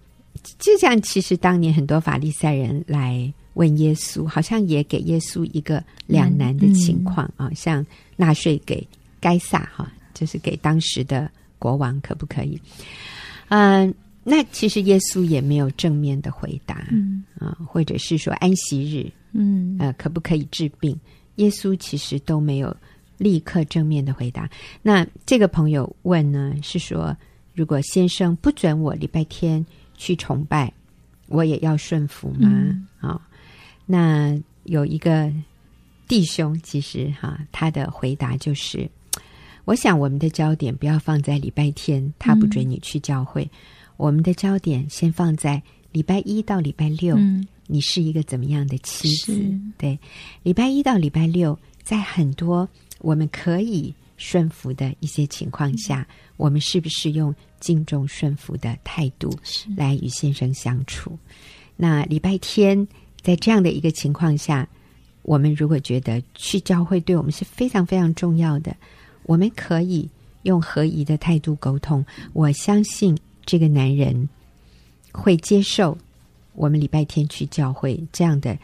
[0.59, 7.85] 就像其实当年很多法利赛人来问耶稣，好像也给耶稣一个两难的情况、嗯、啊，像
[8.17, 8.87] 纳税给
[9.21, 12.61] 该撒哈，就是给当时的国王，可不可以？
[13.49, 20.99] 嗯，那其实耶稣也没有正面的回答，嗯啊，或者是说安息日，嗯呃，可不可以治病？
[21.37, 22.77] 耶稣其实都没有
[23.19, 24.49] 立刻正面的回答。
[24.83, 27.17] 那这个朋友问呢，是说。
[27.55, 29.62] 如果先生不准我礼拜天
[29.99, 30.73] 去崇拜，
[31.27, 32.49] 我也要顺服吗？
[32.99, 33.21] 啊、
[33.87, 35.33] 那有一个
[36.09, 38.88] 弟兄，其实哈，他的回答就是：
[39.64, 43.51] 我想我们的焦点不要放在礼拜天，他不准你去教会，嗯、
[43.97, 49.35] 我们的焦点先放在礼拜一到礼拜六，嗯、你是一个怎么样的妻子？
[49.79, 49.99] 对，
[50.42, 52.68] 礼拜一到礼拜六，在很多
[53.01, 53.95] 我们可以。
[54.18, 59.37] 顺服的一些情况下，嗯、我们是不是用敬重顺服的态度
[59.77, 61.18] 来与先生相处？
[61.77, 62.87] 那礼拜天
[63.23, 64.67] 在这样的一个情况下，
[65.23, 68.75] 我们如果觉得去教会对我们是非常非常重要的，
[69.25, 70.09] 我们可以
[70.43, 72.05] 用合宜的态度沟通。
[72.33, 74.29] 我相信这个男人
[75.13, 75.97] 会接受
[76.55, 78.59] 我们礼拜天去教会这样的。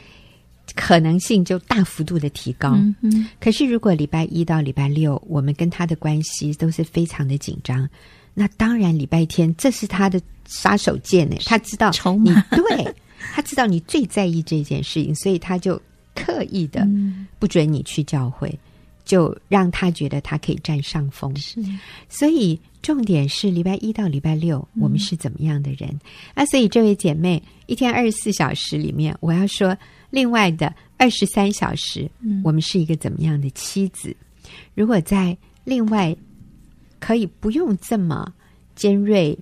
[0.75, 2.73] 可能性就大幅度的提高。
[2.73, 7.89] 嗯嗯，可是如果礼拜一到礼拜六，我们跟他的关系都是非常的紧张，
[8.35, 11.37] 那当然礼拜天这是他的杀手锏呢。
[11.47, 11.91] 他知道
[12.23, 12.95] 你对，
[13.33, 15.81] 他知道你最在意这件事情，所以他就
[16.15, 16.87] 刻意的
[17.39, 18.59] 不准你去教会，嗯、
[19.05, 21.35] 就让他觉得他可以占上风。
[21.37, 21.63] 是，
[22.09, 25.89] 所以重点是礼拜一到礼拜六，我们是怎么样的人？
[25.91, 26.01] 嗯、
[26.35, 29.77] 啊，所以这位姐妹，一天二十四小时里面，我要说。
[30.11, 34.17] 另外的二十三小时，嗯，我们是一个怎么样的妻子？
[34.75, 36.17] 如果在另外
[36.99, 38.33] 可以不用这么
[38.75, 39.39] 尖锐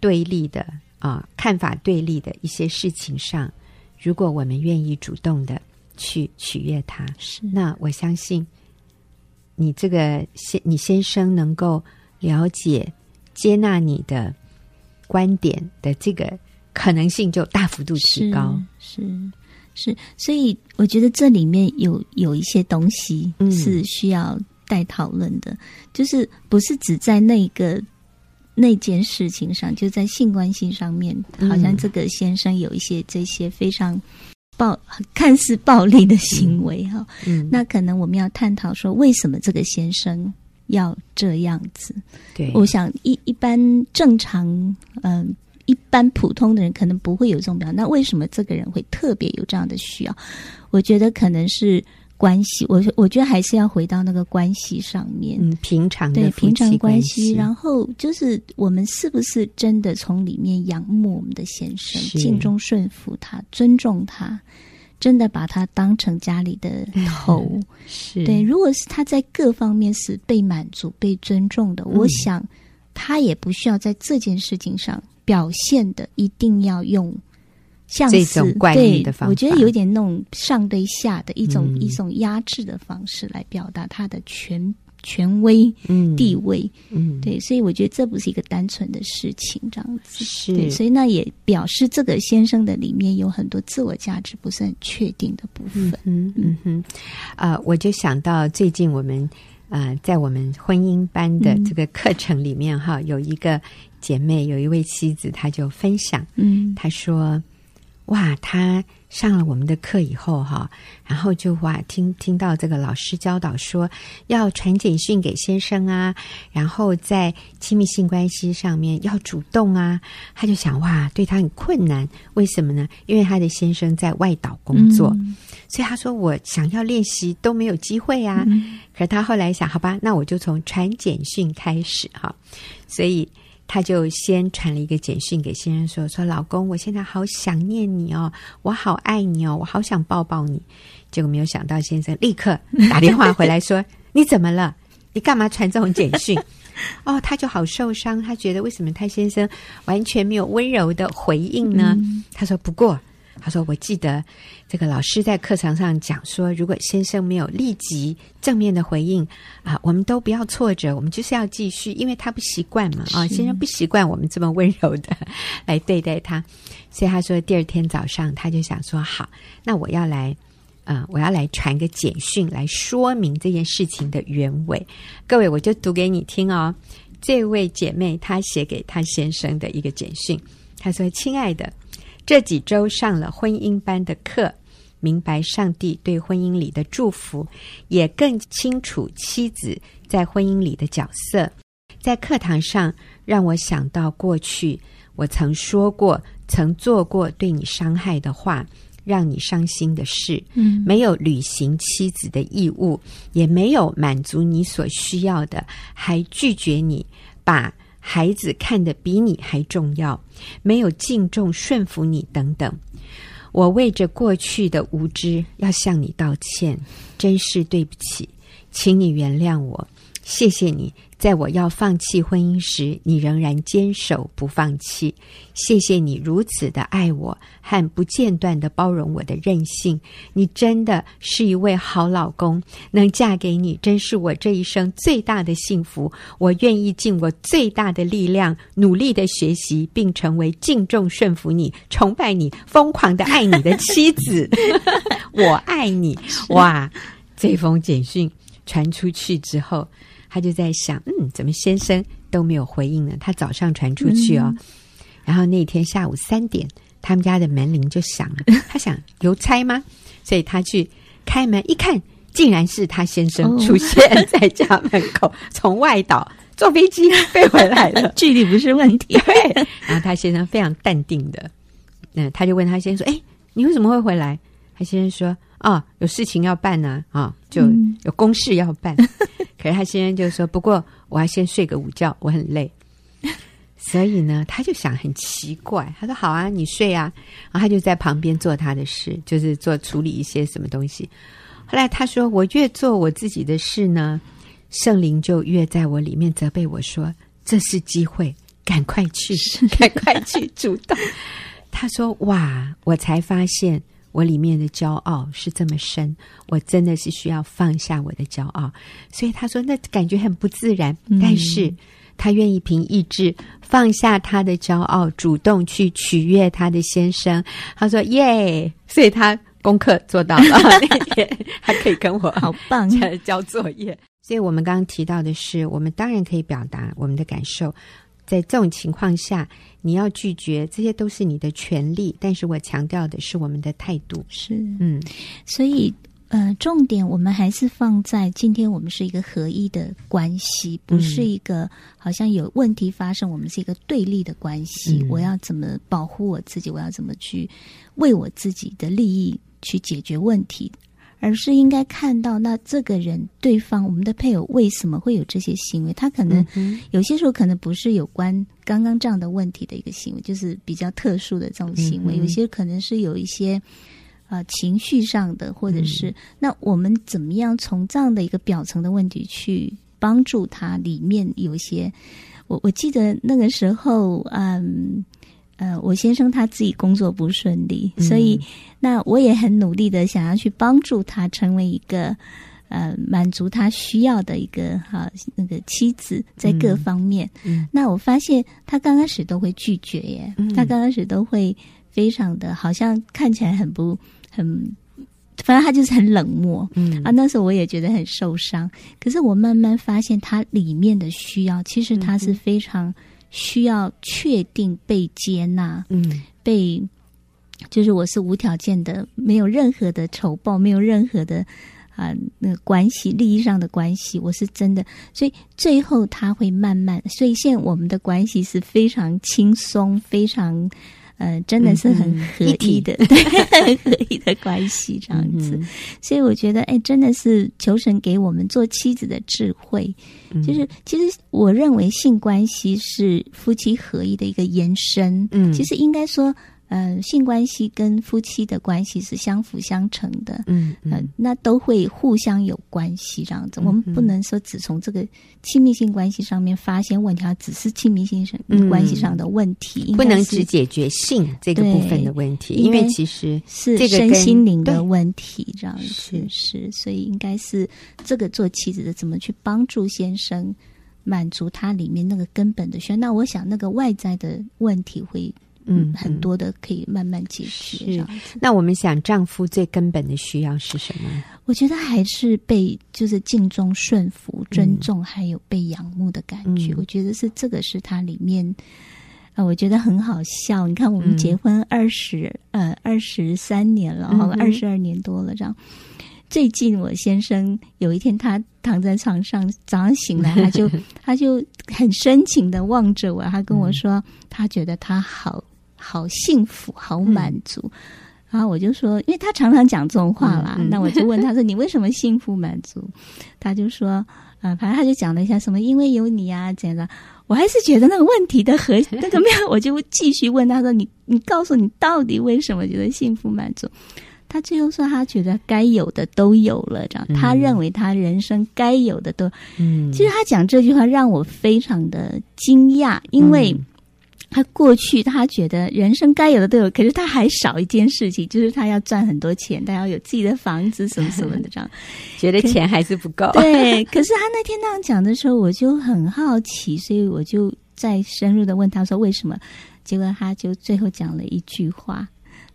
[0.00, 0.66] 对立的
[1.06, 3.52] 啊看法对立的一些事情上，
[4.00, 5.60] 如果我们愿意主动的
[5.96, 7.40] 去取悦他，是。
[7.46, 8.46] 那我相信
[9.54, 11.82] 你这个先你先生能够
[12.20, 12.92] 了解
[13.34, 14.34] 接纳你的
[15.06, 16.38] 观点的这个
[16.72, 19.02] 可能性就大幅度提高，是。
[19.02, 25.58] 是是，所以我觉得这里面有有一些东西是需要待讨论的，嗯、
[25.92, 27.78] 就是不是只在那个
[28.56, 31.16] 那件事情上，就在性关系上面，
[31.48, 34.00] 好像这个先生有一些这些非常
[34.56, 34.76] 暴、
[35.14, 37.06] 看似暴力的行为哈。
[37.26, 40.32] 嗯，嗯那可能我们要探讨说，为什么这个先生
[40.68, 41.94] 要这样子？
[42.34, 43.58] 对，我想一一般
[43.92, 44.48] 正常，
[45.02, 45.26] 嗯、呃。
[45.66, 50.16] 一般普通的人可能不会有这种表，那为什么这个人会特别有这样的需要？
[50.70, 51.82] 我觉得可能是
[52.16, 64.40] 关系，我我觉得还是要回到那个关系上面，嗯，平常的对平常关系，然后就是我们是不是真的从里面仰慕我们的先生，是敬重顺服他，尊重他，
[64.98, 67.60] 真的把他当成家里的头？
[67.86, 72.42] 是对，如果是他在各方面是被满足、被尊重的，嗯、我想
[72.94, 75.02] 他也不需要在这件事情上。
[75.26, 77.12] 表现的一定要用
[77.86, 90.24] 像是这种怪异的方法，我觉得有点那种上对下的一种、嗯、一种压制的方式来表达他的权权威、嗯、地位，嗯，对，所以我觉得这不是一个单纯的事情，这样子。
[90.24, 90.52] 是。
[90.52, 96.56] 对，所以那也表示这个先生的里面有很多自我价值不是很确定的部分，嗯嗯。
[96.64, 96.84] 哼，
[97.36, 99.30] 啊、呃，我就想到最近我们
[99.68, 103.60] 呃在我们婚姻班的这个课程里面哈、嗯、有一个。
[103.98, 107.42] 姐妹有一位妻子，她就分享，嗯，她说
[108.06, 110.70] ：“哇，他上了我们的课以后，哈，
[111.04, 113.90] 然后就哇，听听到这个老师教导说
[114.28, 116.14] 要传简讯给先生啊，
[116.52, 120.00] 然后在亲密性关系上面要主动啊，
[120.34, 122.86] 他就想哇，对他很困难，为什么呢？
[123.06, 125.34] 因为他的先生在外岛工作，嗯、
[125.68, 128.44] 所以他说我想要练习都没有机会啊。
[128.46, 132.34] 嗯、可是她后来想，好吧，那我就从传简讯开始哈，
[132.86, 133.28] 所以。”
[133.68, 140.60] 他就先传了一个简讯给先生说：“说老公，我现在好想念你哦，我好爱你哦，我好想抱抱你。”
[141.10, 142.58] 结果没有想到，先生立刻
[142.90, 144.74] 打电话回来说：“你怎么了？
[145.12, 146.38] 你干嘛传这种简讯？”
[147.04, 149.48] 哦，他就好受伤，他觉得为什么他先生
[149.86, 151.96] 完全没有温柔的回应呢？
[151.98, 153.00] 嗯、他说：“不过
[153.40, 154.24] 他说：“我记得
[154.68, 159.26] 这个老师在课堂上讲说，如果先生没有立即正面的回应
[159.62, 165.16] 啊，我们都不要挫折，我们就是要继续，因为他不习惯嘛 啊，先生不习惯我们这么温柔的
[165.64, 166.42] 来对待他，
[166.90, 169.28] 所以他说第二天早上他就想说好，
[169.62, 170.36] 那我要来
[170.84, 174.84] 啊，我要来传个简讯来说明这件事情的原委。
[175.26, 176.74] 各位，我就读给你听哦。
[177.20, 180.40] 这位姐妹她写给她先生的一个简讯，
[180.78, 181.72] 她说：亲爱的。”
[182.26, 184.52] 这几周上了婚姻班的课，
[184.98, 187.46] 明白上帝对婚姻里的祝福，
[187.86, 191.48] 也更清楚妻子在婚姻里的角色。
[192.00, 192.92] 在课堂上，
[193.24, 194.78] 让我想到过去
[195.14, 198.66] 我曾说过、曾做过对你伤害的话，
[199.04, 200.42] 让你伤心的事。
[200.54, 203.00] 嗯，没有履行妻子的义务，
[203.34, 207.06] 也没有满足你所需要的，还拒绝你
[207.44, 207.72] 把。
[208.08, 210.22] 孩子看得比你还重要，
[210.62, 212.72] 没有敬重顺服你等等，
[213.50, 216.78] 我为着过去的无知要向你道歉，
[217.18, 218.28] 真是对不起，
[218.70, 219.88] 请你原谅我，
[220.22, 220.94] 谢谢你。
[221.18, 225.14] 在我要放弃婚姻时，你仍然坚守不放弃。
[225.54, 229.98] 谢谢你如此的爱我和不间断的包容我的任性。
[230.34, 236.12] 你真的是一位好老公，能嫁给你真是我这一生最大的幸福。
[236.38, 244.48] 我愿意尽我最大的力量，努力的学习，并成为敬重顺服你、崇拜你、疯狂的爱你的妻子。
[245.32, 246.18] 我爱你！
[246.50, 246.90] 哇，
[247.36, 248.30] 这封简讯
[248.66, 249.88] 传出去之后。
[250.36, 253.16] 他就在想，嗯，怎么先生都没有回应呢？
[253.18, 254.58] 他早上传出去哦，嗯、
[255.24, 256.68] 然后那天下午三点，
[257.00, 258.36] 他们家的门铃就响了。
[258.68, 259.82] 他想邮差吗？
[260.22, 260.86] 所以他去
[261.24, 261.98] 开门一看，
[262.34, 268.06] 竟然是他先生出现 在家门口，哦、从外岛坐飞机飞回来了。
[268.14, 269.14] 距离不是问题。
[269.24, 269.66] 对。
[269.86, 271.50] 然后他先生非常淡定的，
[272.12, 273.18] 嗯，他就问他先生说：“哎，
[273.54, 274.38] 你为什么会回来？”
[274.76, 275.36] 他先生说。
[275.60, 277.62] 哦，有事情要办呢，啊，啊，就
[278.02, 278.94] 有公事要办。
[278.98, 279.08] 嗯、
[279.58, 282.70] 可是他先生就说：“不过我要先睡个午觉，我很累。
[283.78, 287.10] ”所以呢，他就想很奇怪，他说：“好啊，你睡啊。”
[287.50, 291.08] 然后他就在旁边做他的事，就是做处理一些什么东西。
[291.64, 294.20] 后来他说：“我越做我自己的事呢，
[294.68, 297.12] 圣灵就越在我里面责备我说
[297.46, 299.34] ：‘这是机会，赶快去，
[299.78, 300.96] 赶快去主动。’”
[301.72, 303.82] 他说：“哇，我才发现。”
[304.16, 306.16] 我里面的骄傲是这么深，
[306.48, 308.72] 我真的是需要放下我的骄傲。
[309.12, 311.70] 所以他说，那感觉很不自然，嗯、但是
[312.16, 317.44] 他愿意凭意志放下他的骄傲，主动去取悦他的先生。
[317.76, 320.44] 他说：“耶！”所以他功课做到了，
[320.88, 322.88] 那天还可以跟我好棒
[323.22, 323.98] 交作业。
[324.22, 327.70] 所以我们刚刚提到的是，我们当然可以表达我们的感受。
[328.26, 329.48] 在这种情况下，
[329.80, 332.14] 你要拒绝，这些都是你的权利。
[332.18, 334.24] 但是我强调的是我们的态度。
[334.28, 335.00] 是，嗯，
[335.46, 335.94] 所以，
[336.28, 344.98] 呃，重点我们还是放在今天我们是一个合一的关系，不是一个好像有问题发生，我们是一个对立的关系。
[345.02, 346.68] 嗯，我要怎么保护我自己？
[346.68, 347.48] 我要怎么去
[347.94, 350.70] 为我自己的利益去解决问题？
[351.18, 355.92] 而是应该看到，那这个人、对方、我们的配偶为什么会有这些行为？
[355.94, 356.46] 他可能
[356.90, 362.16] 有些时候可能不是有关刚刚这样的问题的一个行为，就是比较特殊的这种行为。
[362.16, 363.60] 有些可能是有一些
[364.28, 370.76] 呃情绪上的，或者是那我们怎么样从这样的一个表层的问题去帮助他？
[370.76, 371.92] 里面有一些，
[372.46, 375.04] 我我记得那个时候，嗯。
[375.58, 378.38] 呃，我先生他自己工作不顺利，嗯、所以
[378.78, 382.14] 那我也很努力的想要去帮助他成为一个
[382.68, 387.26] 呃满足他需要的一个哈、啊、那个妻子，在各方面。
[387.42, 391.56] 嗯嗯、那我发现他刚开始都会拒绝耶，嗯、他刚开始都会
[391.90, 393.98] 非常的好像看起来很不
[394.30, 394.76] 很，
[395.42, 396.68] 反正他就是很冷漠。
[396.74, 398.70] 嗯啊，那时候我也觉得很受伤。
[399.00, 402.94] 可是我慢慢发现他里面的需要，其实他是非常。
[403.36, 406.82] 需要确定被接纳，嗯，被
[407.68, 411.40] 就是我是无条件的，没有任何的仇报，没有任何的
[411.94, 420.70] 啊、呃、那个关系，利益上的关系，我是真的，所以最后他会慢慢，所以现在我们的关系是非常轻松，非常。
[421.18, 423.24] 呃，真的是很合一的，嗯、对，
[423.64, 425.56] 很合一的关系这样子。
[425.56, 425.66] 嗯、
[426.02, 429.94] 所以我觉得，哎，真的是求神给我们做妻子的智慧。
[430.30, 435.26] 嗯、就是其实我认为性关系是夫妻合一的一个延伸。
[435.32, 436.34] 嗯，其实应该说
[436.68, 443.60] 呃，性关系跟夫妻的关系是相辅相成的，嗯，嗯呃，那都会互相有关系这样子。
[443.60, 445.06] 我们不能说只从这个
[445.44, 457.68] 亲密性关系上面发现问题，它只是亲密性上关系上的问题，不能只解决性这个部分的问题，因为其实是身心灵的问题，这样子是，是，所以应该是
[458.04, 460.52] 这个做妻子的怎么去帮助先生
[461.04, 462.96] 满足他里面那个根本的需要。
[462.96, 465.32] 那我想那个外在的问题会。
[465.66, 467.50] 嗯，很多的可以慢慢解决。
[467.50, 468.06] 是，
[468.40, 471.10] 那我们想，丈夫最根本的需要是什么？
[471.44, 476.72] 我觉得还是被就是敬重、顺服、尊重，还有被仰慕的感觉。
[476.72, 478.48] 嗯、我觉得是这个是他里面
[479.34, 480.66] 啊、呃，我觉得很好笑。
[480.66, 485.54] 你看，我们结婚二十、嗯、呃二十三年了，好二十二年多了，这样。
[486.28, 490.68] 最近我先生有一天，他躺在床上，早上醒来， 他就
[491.02, 495.42] 他就很深情的望着我，他跟我说，他觉得他好。
[495.76, 497.70] 好幸福，好满足，嗯、
[498.30, 502.82] 然后我就说，因为他常常讲这种话啦，嗯嗯、那我就问他说：“你为什么幸福满足？”
[503.38, 503.88] 他就说
[504.40, 506.88] ：“啊、呃，反正他就讲了一下什么，因为有你啊，怎样的。”
[507.28, 513.68] 我还是觉得那个问题的核那个没有，我就继续问他说：“你你告诉你到底为什么觉得幸福满足？”
[514.28, 519.30] 他最后说：“他觉得该有的都有了，这样、嗯、他认为他人生该有的都……
[519.58, 523.56] 嗯，其实他讲这句话让我非常的惊讶，因为。
[524.36, 531.70] 嗯他过去他觉得人生该有的都有，可是他还少一件事情，就是他要赚很多钱，他要有自己的房子什么什么的这样，
[532.20, 533.30] 觉得钱还是不够。
[533.32, 539.38] 对，可是他那天那样讲的时候，我就很好奇，所以我就再深入的问他说为什么？
[539.84, 542.06] 结果他就最后讲了一句话。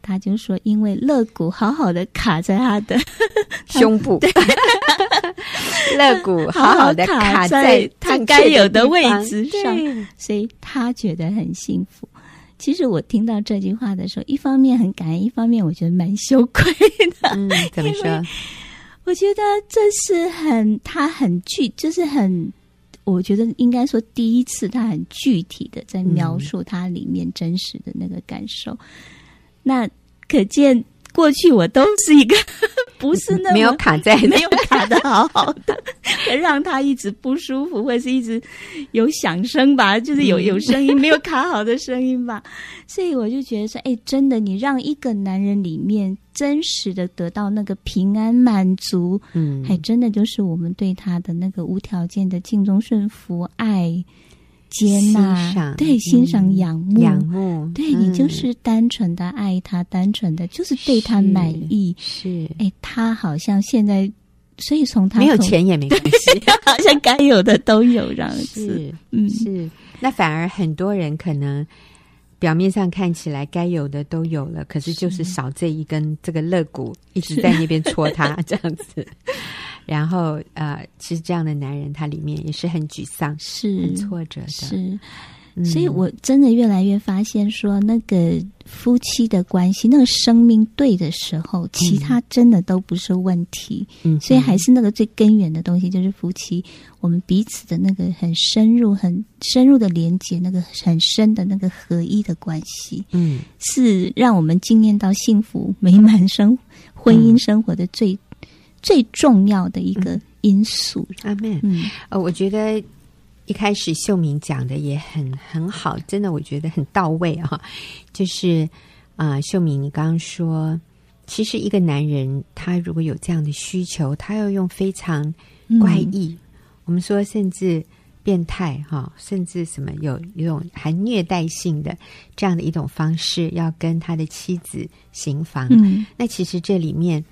[0.02, 2.98] 他就说：“因为肋骨好好的卡在他的
[3.68, 4.20] 胸部，
[5.98, 12.08] 肋骨好好的卡在他该有的位置上，所以他觉得很幸福。
[12.58, 16.72] 其实我听到这句话的时候，一方面很感恩，一方面我觉得蛮羞愧
[17.22, 17.30] 的。
[17.30, 18.22] 嗯，怎么说？
[19.04, 22.52] 我觉得这是很他很具，就是很，
[23.04, 28.78] 我觉得应该说第一次他很具体的在描述他里面真实的那个感受。”
[29.64, 29.88] 那
[30.28, 30.84] 可见，
[31.14, 32.36] 过去我都是一个
[32.98, 35.84] 不是那么没有卡在， 没有卡的好好的，
[36.40, 38.42] 让他一直不舒服，或者是一直
[38.92, 42.42] 有响声吧， 就是有有声音没有卡好的声音吧。
[42.88, 54.04] 所以我就觉得说，哎，真的，你让一个男人里面真实的得到那个平安满足，嗯，还真的就是我们对他的那个无条件的敬忠、顺服、爱。
[54.72, 61.94] 接纳，对，欣赏、仰慕，仰慕，对、嗯、你就是单纯的爱他，单纯的就是对他满意。
[62.00, 64.10] 是，哎，他好像现在，
[64.58, 68.66] 所以从他没有钱也没关系， 好像该有的都有这样子。
[68.66, 69.70] 是，嗯，是。
[70.00, 71.68] 那反而很多人可能
[72.40, 79.06] 表面上看起来该有的都有了，可是就是少这一根这个肋骨一直在那边戳他 这样子。
[79.86, 84.48] 然后，呃，其实这样的男人，他里面也是很沮丧，是很挫折的。
[84.48, 85.00] 是，
[85.66, 93.86] 所以我真的越来越发现说，说那个夫妻的关系，那个生命对的时候，其他真的都不是问题。
[94.04, 96.64] 嗯，所以还是那个最根源的东西，就是夫妻
[97.02, 103.04] 我们彼此的那个很深入、很深入的连接，那个很深的那个合一的关系。
[103.12, 106.58] 嗯，是让我们惊艳到幸福美满生
[106.94, 108.18] 婚姻生活的最。
[108.82, 111.60] 最重要的一个因素，阿们。
[111.62, 112.84] 嗯，呃，我觉得
[113.46, 117.62] 一开始秀敏讲的也很很好，真的，我觉得很到位啊。
[118.12, 118.68] 就是
[119.16, 120.80] 啊，呃，秀敏，你刚刚说，
[121.28, 125.32] 其实一个男人他如果有这样的需求，他要用非常
[125.80, 126.38] 怪异，嗯，
[126.86, 127.86] 我们说甚至
[128.24, 131.96] 变态哈，甚至什么有一种含虐待性的
[132.36, 135.68] 这样的一种方式，要跟他的妻子行房。
[135.70, 137.24] 嗯，那其实这里面。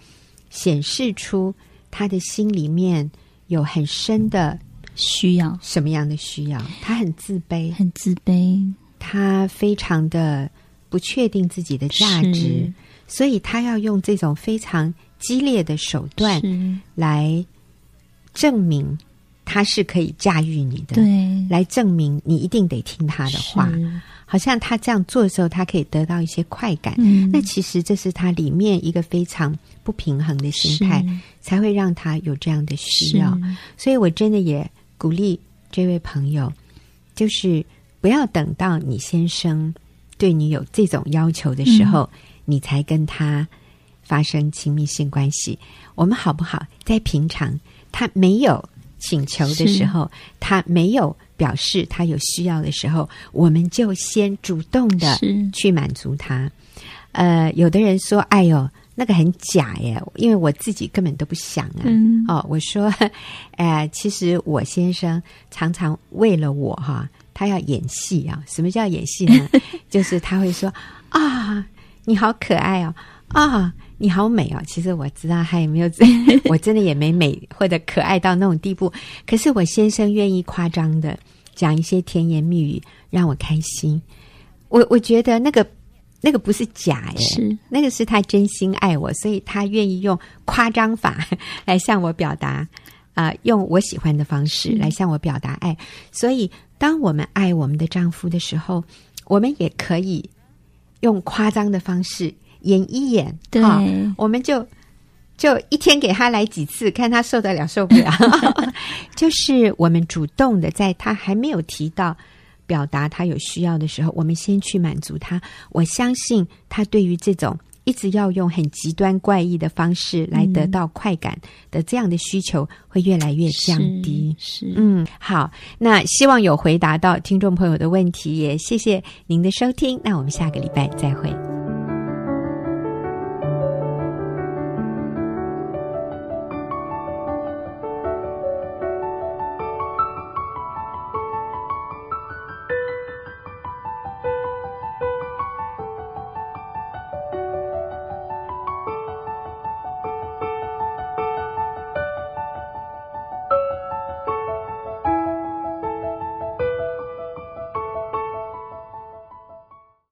[0.50, 1.54] 显示出
[1.92, 3.10] 他的心里面
[3.48, 4.58] 有很深的
[4.96, 6.62] 需要，什么样的需要？
[6.82, 10.50] 他很自卑，很自卑，他非常的
[10.90, 12.72] 不确定自己的价值，
[13.08, 16.42] 所以他要用这种非常激烈的手段
[16.96, 17.46] 来
[18.34, 18.98] 证明
[19.52, 23.68] 他是可以驾驭你的，对，来证明你一定得听他的话。
[24.28, 26.94] 好像他这样做的时候，他可以得到一些快感。
[27.00, 31.04] 嗯，那其实这是他里面一个非常不平衡的心态，
[31.42, 33.36] 才会让他有这样的需要。
[33.76, 34.70] 所以我真的也
[35.00, 35.40] 鼓励
[35.72, 36.54] 这位朋友，
[37.16, 37.66] 就是
[38.02, 39.74] 不要等到你先生
[40.20, 43.48] 对你有这种要求的时候，嗯，你才跟他
[44.04, 45.58] 发生亲密性关系。
[45.96, 46.64] 我们好不好？
[46.84, 47.60] 在平常
[47.92, 48.64] 他没有
[49.00, 51.16] 请求的时候，他没有。
[51.40, 55.18] 表示他有需要的时候，我们就先主动的
[55.54, 56.52] 去满足他。
[57.14, 61.84] 呃，有的人说：“哎呦，那个很假耶，因为我自己根本都不想啊。
[61.86, 62.94] 嗯”哦，我说
[63.56, 68.44] ：“哎、呃，其实我先生常常为了我哈，他要演戏啊。
[68.46, 69.50] 什么叫演戏呢？
[69.90, 70.70] 就是他会说
[71.08, 71.66] ：‘啊，
[72.04, 72.94] 你好可爱哦，
[73.30, 75.92] 啊，你好美哦。’其实我知道他也没有，
[76.50, 78.92] 我真的也没美或者可爱到那种地步。
[79.28, 81.16] 可是我先生愿意夸张的
[81.54, 82.82] 讲一些甜言蜜语，
[83.12, 84.02] 让我开心。
[84.70, 85.64] 我我觉得那个。”
[86.22, 91.26] 那个不是假耶，是那个是他真心爱我，所以他愿意用夸张法
[91.64, 92.68] 来向我表达
[93.14, 95.78] 啊、呃，用我喜欢的方式来向我表达爱。
[96.12, 98.84] 所以，当我们爱我们的丈夫的时候，
[99.28, 100.30] 我们也可以
[101.00, 104.66] 用夸张的方式演一演，对，哦、我们就
[105.38, 108.12] 就一天给他来几次，看他受得了受不了。
[109.16, 112.16] 就是我们主动的，在他还没有提到。
[112.70, 115.42] 表达他有需要的时候，我们先去满足他。
[115.72, 121.36] 我相信他对于这种一直要用很极端怪异的方式来得到快感
[121.72, 124.36] 的这样的需求会越来越降低。
[124.38, 125.50] 是，是嗯，好，
[125.80, 130.00] 那希望有回答到听众朋友的问题，也谢谢您的收听。
[130.04, 131.59] 那我们下个礼拜再会。